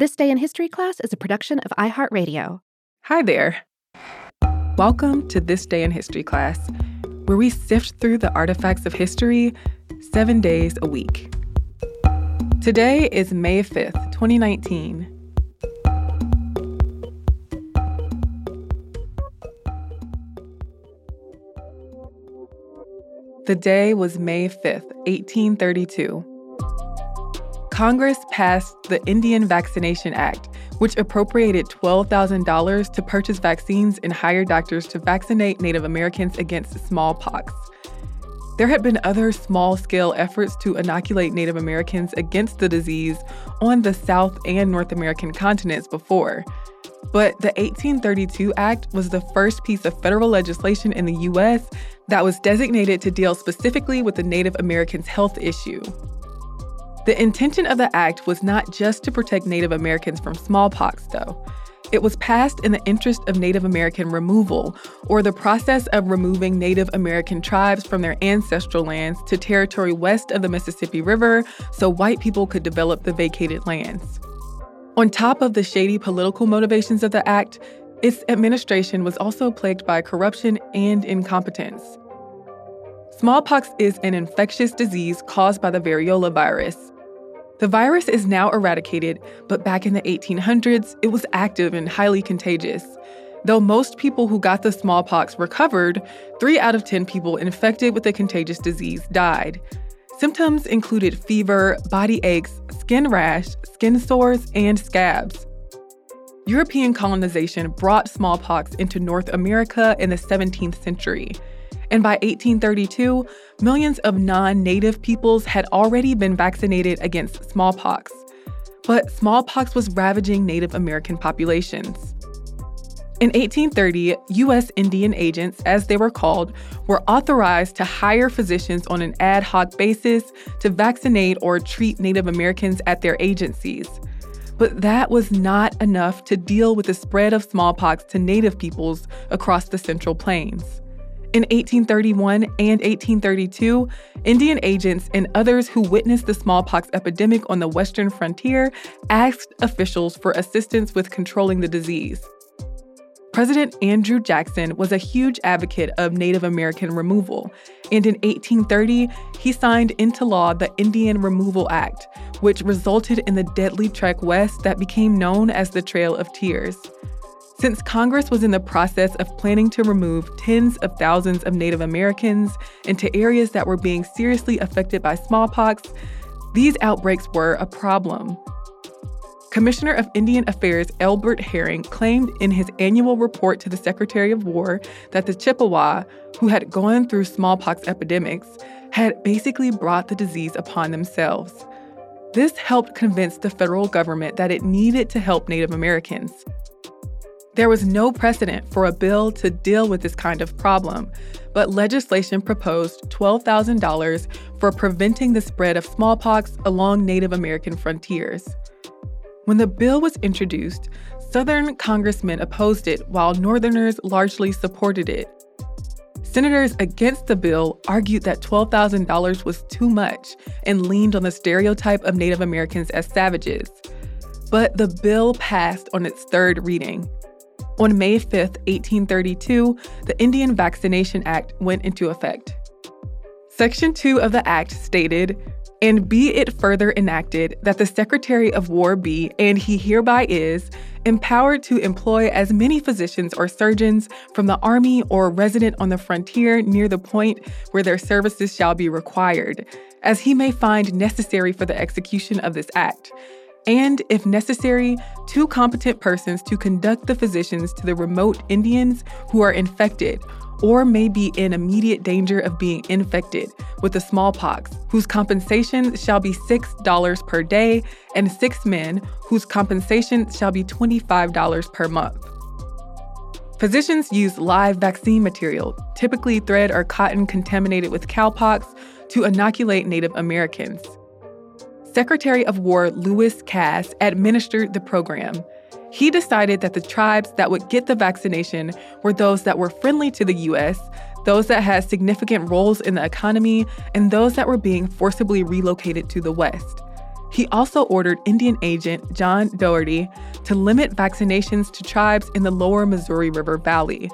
This 0.00 0.16
Day 0.16 0.30
in 0.30 0.38
History 0.38 0.66
class 0.66 0.98
is 1.00 1.12
a 1.12 1.16
production 1.18 1.58
of 1.58 1.72
iHeartRadio. 1.76 2.60
Hi 3.02 3.20
there. 3.20 3.58
Welcome 4.78 5.28
to 5.28 5.42
This 5.42 5.66
Day 5.66 5.82
in 5.82 5.90
History 5.90 6.22
class, 6.22 6.58
where 7.26 7.36
we 7.36 7.50
sift 7.50 8.00
through 8.00 8.16
the 8.16 8.32
artifacts 8.32 8.86
of 8.86 8.94
history 8.94 9.52
seven 10.10 10.40
days 10.40 10.78
a 10.80 10.88
week. 10.88 11.30
Today 12.62 13.10
is 13.12 13.34
May 13.34 13.62
5th, 13.62 14.10
2019. 14.12 15.06
The 23.44 23.54
day 23.54 23.92
was 23.92 24.18
May 24.18 24.48
5th, 24.48 24.94
1832. 25.04 26.29
Congress 27.80 28.18
passed 28.30 28.76
the 28.90 29.02
Indian 29.06 29.46
Vaccination 29.46 30.12
Act, 30.12 30.50
which 30.80 30.98
appropriated 30.98 31.64
$12,000 31.64 32.92
to 32.92 33.00
purchase 33.00 33.38
vaccines 33.38 33.98
and 34.02 34.12
hire 34.12 34.44
doctors 34.44 34.86
to 34.88 34.98
vaccinate 34.98 35.62
Native 35.62 35.84
Americans 35.84 36.36
against 36.36 36.86
smallpox. 36.86 37.54
There 38.58 38.66
had 38.68 38.82
been 38.82 39.00
other 39.02 39.32
small 39.32 39.78
scale 39.78 40.12
efforts 40.18 40.56
to 40.56 40.76
inoculate 40.76 41.32
Native 41.32 41.56
Americans 41.56 42.12
against 42.18 42.58
the 42.58 42.68
disease 42.68 43.16
on 43.62 43.80
the 43.80 43.94
South 43.94 44.38
and 44.44 44.70
North 44.70 44.92
American 44.92 45.32
continents 45.32 45.88
before. 45.88 46.44
But 47.14 47.40
the 47.40 47.54
1832 47.56 48.52
Act 48.58 48.88
was 48.92 49.08
the 49.08 49.22
first 49.32 49.64
piece 49.64 49.86
of 49.86 49.98
federal 50.02 50.28
legislation 50.28 50.92
in 50.92 51.06
the 51.06 51.14
U.S. 51.14 51.66
that 52.08 52.24
was 52.24 52.38
designated 52.40 53.00
to 53.00 53.10
deal 53.10 53.34
specifically 53.34 54.02
with 54.02 54.16
the 54.16 54.22
Native 54.22 54.54
Americans' 54.58 55.06
health 55.06 55.38
issue. 55.38 55.80
The 57.06 57.20
intention 57.20 57.66
of 57.66 57.78
the 57.78 57.94
act 57.96 58.26
was 58.26 58.42
not 58.42 58.72
just 58.72 59.02
to 59.04 59.12
protect 59.12 59.46
Native 59.46 59.72
Americans 59.72 60.20
from 60.20 60.34
smallpox, 60.34 61.06
though. 61.06 61.42
It 61.92 62.02
was 62.02 62.14
passed 62.16 62.60
in 62.62 62.70
the 62.70 62.84
interest 62.84 63.20
of 63.26 63.38
Native 63.38 63.64
American 63.64 64.10
removal, 64.10 64.76
or 65.06 65.22
the 65.22 65.32
process 65.32 65.86
of 65.88 66.08
removing 66.08 66.58
Native 66.58 66.88
American 66.92 67.40
tribes 67.40 67.84
from 67.84 68.02
their 68.02 68.16
ancestral 68.22 68.84
lands 68.84 69.18
to 69.26 69.36
territory 69.36 69.92
west 69.92 70.30
of 70.30 70.42
the 70.42 70.48
Mississippi 70.48 71.00
River 71.00 71.42
so 71.72 71.88
white 71.88 72.20
people 72.20 72.46
could 72.46 72.62
develop 72.62 73.02
the 73.02 73.12
vacated 73.12 73.66
lands. 73.66 74.20
On 74.96 75.10
top 75.10 75.42
of 75.42 75.54
the 75.54 75.64
shady 75.64 75.98
political 75.98 76.46
motivations 76.46 77.02
of 77.02 77.10
the 77.10 77.26
act, 77.28 77.58
its 78.02 78.22
administration 78.28 79.02
was 79.02 79.16
also 79.16 79.50
plagued 79.50 79.84
by 79.84 80.00
corruption 80.00 80.58
and 80.74 81.04
incompetence. 81.04 81.82
Smallpox 83.20 83.68
is 83.78 83.98
an 83.98 84.14
infectious 84.14 84.72
disease 84.72 85.22
caused 85.26 85.60
by 85.60 85.68
the 85.68 85.78
variola 85.78 86.32
virus. 86.32 86.90
The 87.58 87.68
virus 87.68 88.08
is 88.08 88.24
now 88.24 88.48
eradicated, 88.48 89.20
but 89.46 89.62
back 89.62 89.84
in 89.84 89.92
the 89.92 90.00
1800s, 90.00 90.96
it 91.02 91.08
was 91.08 91.26
active 91.34 91.74
and 91.74 91.86
highly 91.86 92.22
contagious. 92.22 92.82
Though 93.44 93.60
most 93.60 93.98
people 93.98 94.26
who 94.26 94.38
got 94.38 94.62
the 94.62 94.72
smallpox 94.72 95.38
recovered, 95.38 96.00
three 96.40 96.58
out 96.58 96.74
of 96.74 96.84
10 96.84 97.04
people 97.04 97.36
infected 97.36 97.92
with 97.92 98.04
the 98.04 98.12
contagious 98.14 98.58
disease 98.58 99.06
died. 99.12 99.60
Symptoms 100.16 100.64
included 100.64 101.22
fever, 101.22 101.76
body 101.90 102.20
aches, 102.22 102.62
skin 102.78 103.10
rash, 103.10 103.48
skin 103.64 104.00
sores, 104.00 104.50
and 104.54 104.80
scabs. 104.80 105.46
European 106.46 106.94
colonization 106.94 107.70
brought 107.72 108.08
smallpox 108.08 108.74
into 108.76 108.98
North 108.98 109.28
America 109.28 109.94
in 109.98 110.08
the 110.08 110.16
17th 110.16 110.82
century. 110.82 111.32
And 111.90 112.02
by 112.02 112.12
1832, 112.22 113.26
millions 113.60 113.98
of 114.00 114.18
non 114.18 114.62
native 114.62 115.02
peoples 115.02 115.44
had 115.44 115.66
already 115.66 116.14
been 116.14 116.36
vaccinated 116.36 116.98
against 117.00 117.50
smallpox. 117.50 118.12
But 118.86 119.10
smallpox 119.10 119.74
was 119.74 119.90
ravaging 119.90 120.46
Native 120.46 120.74
American 120.74 121.18
populations. 121.18 122.14
In 123.20 123.28
1830, 123.32 124.16
U.S. 124.30 124.70
Indian 124.76 125.12
agents, 125.14 125.60
as 125.66 125.88
they 125.88 125.98
were 125.98 126.10
called, 126.10 126.54
were 126.86 127.02
authorized 127.02 127.76
to 127.76 127.84
hire 127.84 128.30
physicians 128.30 128.86
on 128.86 129.02
an 129.02 129.14
ad 129.20 129.42
hoc 129.42 129.76
basis 129.76 130.32
to 130.60 130.70
vaccinate 130.70 131.36
or 131.42 131.60
treat 131.60 132.00
Native 132.00 132.26
Americans 132.26 132.80
at 132.86 133.02
their 133.02 133.18
agencies. 133.20 133.86
But 134.56 134.80
that 134.80 135.10
was 135.10 135.30
not 135.30 135.80
enough 135.82 136.24
to 136.24 136.36
deal 136.38 136.74
with 136.74 136.86
the 136.86 136.94
spread 136.94 137.34
of 137.34 137.44
smallpox 137.44 138.04
to 138.04 138.18
Native 138.18 138.58
peoples 138.58 139.06
across 139.28 139.68
the 139.68 139.78
Central 139.78 140.14
Plains. 140.14 140.80
In 141.32 141.42
1831 141.42 142.42
and 142.58 142.80
1832, 142.80 143.88
Indian 144.24 144.58
agents 144.64 145.08
and 145.14 145.28
others 145.36 145.68
who 145.68 145.82
witnessed 145.82 146.26
the 146.26 146.34
smallpox 146.34 146.88
epidemic 146.92 147.48
on 147.48 147.60
the 147.60 147.68
western 147.68 148.10
frontier 148.10 148.72
asked 149.10 149.54
officials 149.62 150.16
for 150.16 150.32
assistance 150.32 150.92
with 150.92 151.10
controlling 151.10 151.60
the 151.60 151.68
disease. 151.68 152.20
President 153.32 153.76
Andrew 153.80 154.18
Jackson 154.18 154.74
was 154.74 154.90
a 154.90 154.96
huge 154.96 155.38
advocate 155.44 155.90
of 155.98 156.12
Native 156.12 156.42
American 156.42 156.92
removal, 156.92 157.52
and 157.92 158.04
in 158.04 158.14
1830, 158.24 159.08
he 159.38 159.52
signed 159.52 159.92
into 159.98 160.24
law 160.24 160.52
the 160.52 160.72
Indian 160.78 161.22
Removal 161.22 161.70
Act, 161.70 162.08
which 162.40 162.60
resulted 162.62 163.20
in 163.28 163.36
the 163.36 163.44
deadly 163.54 163.88
trek 163.88 164.20
west 164.20 164.64
that 164.64 164.78
became 164.78 165.16
known 165.16 165.48
as 165.48 165.70
the 165.70 165.80
Trail 165.80 166.16
of 166.16 166.32
Tears. 166.32 166.76
Since 167.60 167.82
Congress 167.82 168.30
was 168.30 168.42
in 168.42 168.52
the 168.52 168.58
process 168.58 169.14
of 169.16 169.36
planning 169.36 169.68
to 169.70 169.82
remove 169.82 170.34
tens 170.38 170.78
of 170.78 170.96
thousands 170.96 171.44
of 171.44 171.52
Native 171.52 171.82
Americans 171.82 172.56
into 172.86 173.14
areas 173.14 173.50
that 173.50 173.66
were 173.66 173.76
being 173.76 174.02
seriously 174.02 174.58
affected 174.60 175.02
by 175.02 175.14
smallpox, 175.14 175.82
these 176.54 176.74
outbreaks 176.80 177.28
were 177.34 177.54
a 177.54 177.66
problem. 177.66 178.38
Commissioner 179.50 179.92
of 179.92 180.08
Indian 180.14 180.44
Affairs 180.48 180.86
Elbert 181.00 181.38
Herring 181.38 181.82
claimed 181.82 182.30
in 182.40 182.50
his 182.50 182.70
annual 182.78 183.18
report 183.18 183.60
to 183.60 183.68
the 183.68 183.76
Secretary 183.76 184.30
of 184.30 184.44
War 184.44 184.80
that 185.10 185.26
the 185.26 185.34
Chippewa, 185.34 186.04
who 186.38 186.48
had 186.48 186.70
gone 186.70 187.06
through 187.06 187.24
smallpox 187.24 187.86
epidemics, 187.86 188.48
had 188.90 189.22
basically 189.22 189.70
brought 189.70 190.08
the 190.08 190.14
disease 190.14 190.56
upon 190.56 190.92
themselves. 190.92 191.66
This 192.32 192.56
helped 192.56 192.94
convince 192.94 193.36
the 193.36 193.50
federal 193.50 193.86
government 193.86 194.36
that 194.36 194.50
it 194.50 194.62
needed 194.62 195.10
to 195.10 195.20
help 195.20 195.46
Native 195.46 195.72
Americans. 195.72 196.32
There 197.60 197.68
was 197.68 197.84
no 197.84 198.10
precedent 198.10 198.72
for 198.72 198.86
a 198.86 198.92
bill 198.92 199.30
to 199.32 199.50
deal 199.50 199.86
with 199.86 200.00
this 200.00 200.14
kind 200.14 200.40
of 200.40 200.56
problem, 200.56 201.12
but 201.52 201.68
legislation 201.68 202.40
proposed 202.40 203.02
$12,000 203.10 204.26
for 204.58 204.72
preventing 204.72 205.34
the 205.34 205.42
spread 205.42 205.76
of 205.76 205.84
smallpox 205.84 206.56
along 206.64 207.04
Native 207.04 207.34
American 207.34 207.76
frontiers. 207.76 208.48
When 209.44 209.58
the 209.58 209.66
bill 209.66 210.00
was 210.00 210.16
introduced, 210.22 210.88
Southern 211.32 211.76
congressmen 211.76 212.40
opposed 212.40 212.88
it 212.88 213.06
while 213.10 213.34
Northerners 213.34 214.00
largely 214.04 214.52
supported 214.52 215.10
it. 215.10 215.28
Senators 216.22 216.74
against 216.78 217.26
the 217.26 217.36
bill 217.36 217.78
argued 217.88 218.22
that 218.22 218.40
$12,000 218.40 219.44
was 219.44 219.64
too 219.64 219.90
much 219.90 220.34
and 220.62 220.86
leaned 220.86 221.14
on 221.14 221.24
the 221.24 221.30
stereotype 221.30 222.02
of 222.04 222.16
Native 222.16 222.40
Americans 222.40 222.88
as 222.88 223.04
savages. 223.04 223.68
But 224.50 224.78
the 224.78 224.88
bill 225.02 225.34
passed 225.34 225.90
on 225.92 226.06
its 226.06 226.24
third 226.24 226.66
reading. 226.66 227.06
On 227.80 227.96
May 227.96 228.18
5, 228.18 228.32
1832, 228.32 229.78
the 230.04 230.20
Indian 230.20 230.54
Vaccination 230.54 231.22
Act 231.24 231.54
went 231.60 231.82
into 231.82 232.10
effect. 232.10 232.54
Section 233.48 233.94
2 233.94 234.20
of 234.20 234.32
the 234.32 234.46
Act 234.46 234.72
stated, 234.72 235.38
and 235.80 236.06
be 236.06 236.28
it 236.34 236.52
further 236.52 236.92
enacted 236.98 237.56
that 237.62 237.78
the 237.78 237.86
Secretary 237.86 238.52
of 238.52 238.68
War 238.68 238.96
be, 238.96 239.32
and 239.38 239.56
he 239.56 239.78
hereby 239.78 240.26
is, 240.28 240.70
empowered 241.06 241.62
to 241.62 241.78
employ 241.78 242.28
as 242.28 242.52
many 242.52 242.80
physicians 242.80 243.32
or 243.32 243.48
surgeons 243.48 244.10
from 244.34 244.44
the 244.44 244.58
Army 244.58 245.02
or 245.08 245.30
resident 245.30 245.74
on 245.78 245.88
the 245.88 245.96
frontier 245.96 246.60
near 246.60 246.86
the 246.86 246.98
point 246.98 247.40
where 247.70 247.82
their 247.82 247.96
services 247.96 248.54
shall 248.54 248.74
be 248.74 248.90
required, 248.90 249.64
as 250.02 250.20
he 250.20 250.34
may 250.34 250.50
find 250.50 250.92
necessary 250.92 251.52
for 251.52 251.64
the 251.64 251.80
execution 251.80 252.40
of 252.40 252.52
this 252.52 252.68
act 252.74 253.10
and, 253.66 254.02
if 254.08 254.26
necessary, 254.26 254.96
two 255.26 255.46
competent 255.46 256.00
persons 256.00 256.42
to 256.44 256.56
conduct 256.56 257.06
the 257.06 257.14
physicians 257.14 257.72
to 257.74 257.86
the 257.86 257.94
remote 257.94 258.42
Indians 258.48 259.04
who 259.30 259.40
are 259.40 259.52
infected 259.52 260.22
or 260.62 260.84
may 260.84 261.08
be 261.08 261.32
in 261.36 261.52
immediate 261.52 262.02
danger 262.02 262.38
of 262.40 262.58
being 262.58 262.84
infected 262.88 263.50
with 263.82 263.92
the 263.92 264.00
smallpox, 264.00 264.70
whose 264.88 265.06
compensation 265.06 265.96
shall 265.96 266.20
be 266.20 266.32
$6 266.32 267.26
per 267.26 267.42
day, 267.42 267.82
and 268.14 268.30
six 268.30 268.66
men, 268.66 269.00
whose 269.22 269.44
compensation 269.44 270.30
shall 270.30 270.52
be 270.52 270.64
$25 270.64 271.72
per 271.72 271.88
month. 271.88 272.26
Physicians 273.58 274.10
use 274.12 274.38
live 274.38 274.76
vaccine 274.76 275.22
material, 275.22 275.76
typically 275.94 276.40
thread 276.40 276.70
or 276.70 276.84
cotton 276.84 277.26
contaminated 277.26 277.90
with 277.90 278.06
cowpox, 278.06 278.66
to 279.10 279.24
inoculate 279.24 279.86
Native 279.86 280.14
Americans. 280.14 280.80
Secretary 281.92 282.46
of 282.46 282.58
War 282.58 282.90
Lewis 282.90 283.42
Cass 283.42 283.94
administered 284.00 284.74
the 284.74 284.80
program. 284.80 285.44
He 285.90 286.10
decided 286.10 286.60
that 286.60 286.74
the 286.74 286.80
tribes 286.80 287.32
that 287.32 287.50
would 287.50 287.68
get 287.68 287.86
the 287.86 287.96
vaccination 287.96 288.70
were 289.02 289.12
those 289.12 289.42
that 289.42 289.58
were 289.58 289.70
friendly 289.70 290.10
to 290.12 290.24
the 290.24 290.34
U.S., 290.34 290.78
those 291.24 291.48
that 291.48 291.62
had 291.62 291.88
significant 291.88 292.48
roles 292.48 292.80
in 292.80 292.94
the 292.94 293.04
economy, 293.04 293.66
and 293.94 294.10
those 294.10 294.34
that 294.34 294.46
were 294.46 294.56
being 294.56 294.86
forcibly 294.86 295.42
relocated 295.42 296.08
to 296.10 296.20
the 296.20 296.32
West. 296.32 296.80
He 297.32 297.46
also 297.48 297.82
ordered 297.84 298.18
Indian 298.24 298.56
agent 298.62 299.12
John 299.12 299.48
Dougherty 299.56 300.08
to 300.44 300.54
limit 300.54 300.96
vaccinations 300.96 301.70
to 301.72 301.82
tribes 301.82 302.30
in 302.34 302.44
the 302.44 302.50
lower 302.50 302.86
Missouri 302.86 303.30
River 303.30 303.58
Valley. 303.58 304.10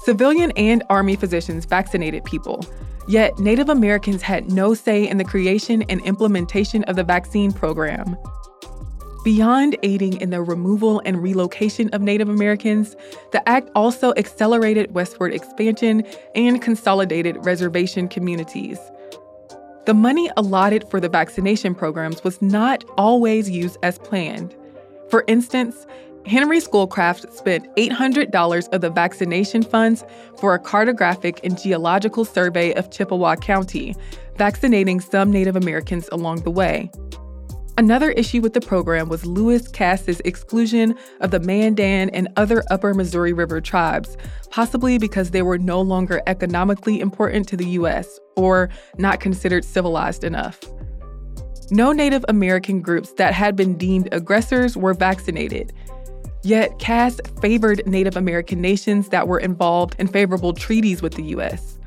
Civilian 0.00 0.52
and 0.52 0.82
Army 0.88 1.16
physicians 1.16 1.64
vaccinated 1.64 2.24
people, 2.24 2.64
yet 3.08 3.38
Native 3.38 3.68
Americans 3.68 4.22
had 4.22 4.52
no 4.52 4.74
say 4.74 5.08
in 5.08 5.16
the 5.16 5.24
creation 5.24 5.82
and 5.88 6.00
implementation 6.02 6.84
of 6.84 6.96
the 6.96 7.04
vaccine 7.04 7.52
program. 7.52 8.16
Beyond 9.24 9.76
aiding 9.82 10.20
in 10.20 10.30
the 10.30 10.42
removal 10.42 11.02
and 11.04 11.22
relocation 11.22 11.88
of 11.90 12.00
Native 12.00 12.28
Americans, 12.28 12.94
the 13.32 13.46
act 13.48 13.68
also 13.74 14.14
accelerated 14.16 14.94
westward 14.94 15.34
expansion 15.34 16.04
and 16.34 16.62
consolidated 16.62 17.44
reservation 17.44 18.08
communities. 18.08 18.78
The 19.86 19.94
money 19.94 20.30
allotted 20.36 20.88
for 20.88 21.00
the 21.00 21.08
vaccination 21.08 21.74
programs 21.74 22.22
was 22.22 22.40
not 22.40 22.84
always 22.96 23.50
used 23.50 23.78
as 23.82 23.98
planned. 23.98 24.54
For 25.10 25.24
instance, 25.26 25.86
Henry 26.26 26.60
Schoolcraft 26.60 27.32
spent 27.32 27.74
$800 27.76 28.68
of 28.68 28.80
the 28.80 28.90
vaccination 28.90 29.62
funds 29.62 30.04
for 30.38 30.54
a 30.54 30.58
cartographic 30.58 31.40
and 31.42 31.58
geological 31.58 32.24
survey 32.24 32.72
of 32.74 32.90
Chippewa 32.90 33.36
County, 33.36 33.96
vaccinating 34.36 35.00
some 35.00 35.30
Native 35.30 35.56
Americans 35.56 36.08
along 36.12 36.42
the 36.42 36.50
way. 36.50 36.90
Another 37.78 38.10
issue 38.10 38.40
with 38.40 38.54
the 38.54 38.60
program 38.60 39.08
was 39.08 39.24
Lewis 39.24 39.68
Cass's 39.68 40.18
exclusion 40.24 40.96
of 41.20 41.30
the 41.30 41.38
Mandan 41.38 42.10
and 42.10 42.28
other 42.36 42.64
upper 42.70 42.92
Missouri 42.92 43.32
River 43.32 43.60
tribes, 43.60 44.16
possibly 44.50 44.98
because 44.98 45.30
they 45.30 45.42
were 45.42 45.58
no 45.58 45.80
longer 45.80 46.20
economically 46.26 46.98
important 46.98 47.46
to 47.48 47.56
the 47.56 47.66
U.S. 47.66 48.18
or 48.36 48.68
not 48.98 49.20
considered 49.20 49.64
civilized 49.64 50.24
enough. 50.24 50.58
No 51.70 51.92
Native 51.92 52.24
American 52.28 52.80
groups 52.80 53.12
that 53.12 53.32
had 53.32 53.54
been 53.54 53.76
deemed 53.76 54.08
aggressors 54.10 54.76
were 54.76 54.94
vaccinated. 54.94 55.72
Yet 56.42 56.78
Cass 56.78 57.20
favored 57.40 57.86
Native 57.86 58.16
American 58.16 58.60
nations 58.60 59.08
that 59.08 59.26
were 59.26 59.40
involved 59.40 59.96
in 59.98 60.06
favorable 60.06 60.52
treaties 60.52 61.02
with 61.02 61.14
the 61.14 61.24
U.S. 61.24 61.78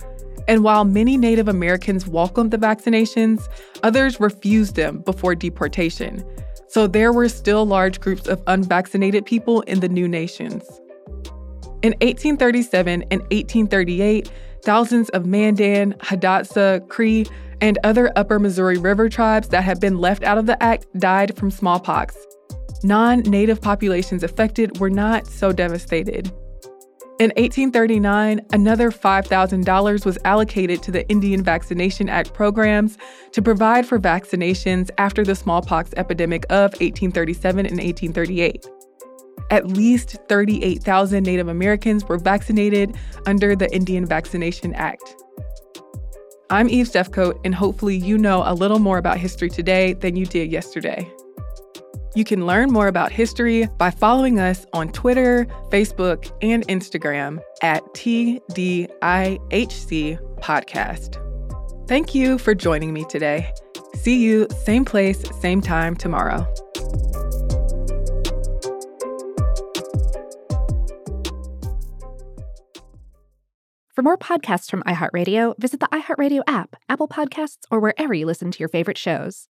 And 0.47 0.63
while 0.63 0.83
many 0.83 1.17
Native 1.17 1.47
Americans 1.47 2.07
welcomed 2.07 2.51
the 2.51 2.57
vaccinations, 2.57 3.47
others 3.83 4.19
refused 4.19 4.75
them 4.75 4.99
before 4.99 5.35
deportation. 5.35 6.25
So 6.67 6.87
there 6.87 7.13
were 7.13 7.29
still 7.29 7.65
large 7.65 7.99
groups 7.99 8.27
of 8.27 8.41
unvaccinated 8.47 9.25
people 9.25 9.61
in 9.61 9.79
the 9.79 9.89
new 9.89 10.07
nations. 10.07 10.63
In 11.81 11.93
1837 12.01 13.03
and 13.09 13.21
1838, 13.23 14.31
thousands 14.63 15.09
of 15.09 15.25
Mandan, 15.25 15.93
Hidatsa, 15.99 16.87
Cree, 16.87 17.25
and 17.59 17.77
other 17.83 18.11
upper 18.15 18.39
Missouri 18.39 18.77
River 18.77 19.09
tribes 19.09 19.49
that 19.49 19.63
had 19.63 19.79
been 19.79 19.97
left 19.97 20.23
out 20.23 20.37
of 20.37 20.45
the 20.45 20.61
act 20.61 20.85
died 20.99 21.37
from 21.37 21.51
smallpox. 21.51 22.15
Non 22.83 23.21
native 23.21 23.61
populations 23.61 24.23
affected 24.23 24.79
were 24.79 24.89
not 24.89 25.27
so 25.27 25.51
devastated. 25.51 26.31
In 27.19 27.29
1839, 27.37 28.41
another 28.51 28.89
$5,000 28.89 30.05
was 30.07 30.17
allocated 30.25 30.81
to 30.81 30.91
the 30.91 31.07
Indian 31.07 31.43
Vaccination 31.43 32.09
Act 32.09 32.33
programs 32.33 32.97
to 33.33 33.43
provide 33.43 33.85
for 33.85 33.99
vaccinations 33.99 34.89
after 34.97 35.23
the 35.23 35.35
smallpox 35.35 35.93
epidemic 35.97 36.45
of 36.45 36.71
1837 36.81 37.67
and 37.67 37.77
1838. 37.77 38.65
At 39.51 39.67
least 39.67 40.17
38,000 40.29 41.23
Native 41.23 41.47
Americans 41.47 42.05
were 42.05 42.17
vaccinated 42.17 42.95
under 43.27 43.55
the 43.55 43.71
Indian 43.71 44.07
Vaccination 44.07 44.73
Act. 44.73 45.15
I'm 46.49 46.69
Eve 46.69 46.87
Jeffcoat, 46.87 47.39
and 47.45 47.53
hopefully, 47.53 47.95
you 47.95 48.17
know 48.17 48.41
a 48.45 48.55
little 48.55 48.79
more 48.79 48.97
about 48.97 49.19
history 49.19 49.49
today 49.49 49.93
than 49.93 50.15
you 50.15 50.25
did 50.25 50.51
yesterday. 50.51 51.07
You 52.13 52.25
can 52.25 52.45
learn 52.45 52.71
more 52.71 52.87
about 52.87 53.13
history 53.13 53.67
by 53.77 53.89
following 53.89 54.37
us 54.37 54.65
on 54.73 54.91
Twitter, 54.91 55.47
Facebook, 55.69 56.29
and 56.41 56.67
Instagram 56.67 57.39
at 57.61 57.81
TDIHC 57.93 58.89
Podcast. 60.39 61.87
Thank 61.87 62.13
you 62.13 62.37
for 62.37 62.53
joining 62.53 62.91
me 62.91 63.05
today. 63.05 63.49
See 63.95 64.21
you 64.21 64.47
same 64.63 64.83
place, 64.83 65.23
same 65.39 65.61
time 65.61 65.95
tomorrow. 65.95 66.45
For 73.93 74.01
more 74.01 74.17
podcasts 74.17 74.69
from 74.69 74.83
iHeartRadio, 74.83 75.57
visit 75.59 75.79
the 75.79 75.87
iHeartRadio 75.87 76.41
app, 76.47 76.75
Apple 76.89 77.07
Podcasts, 77.07 77.65
or 77.69 77.79
wherever 77.79 78.13
you 78.13 78.25
listen 78.25 78.51
to 78.51 78.59
your 78.59 78.69
favorite 78.69 78.97
shows. 78.97 79.47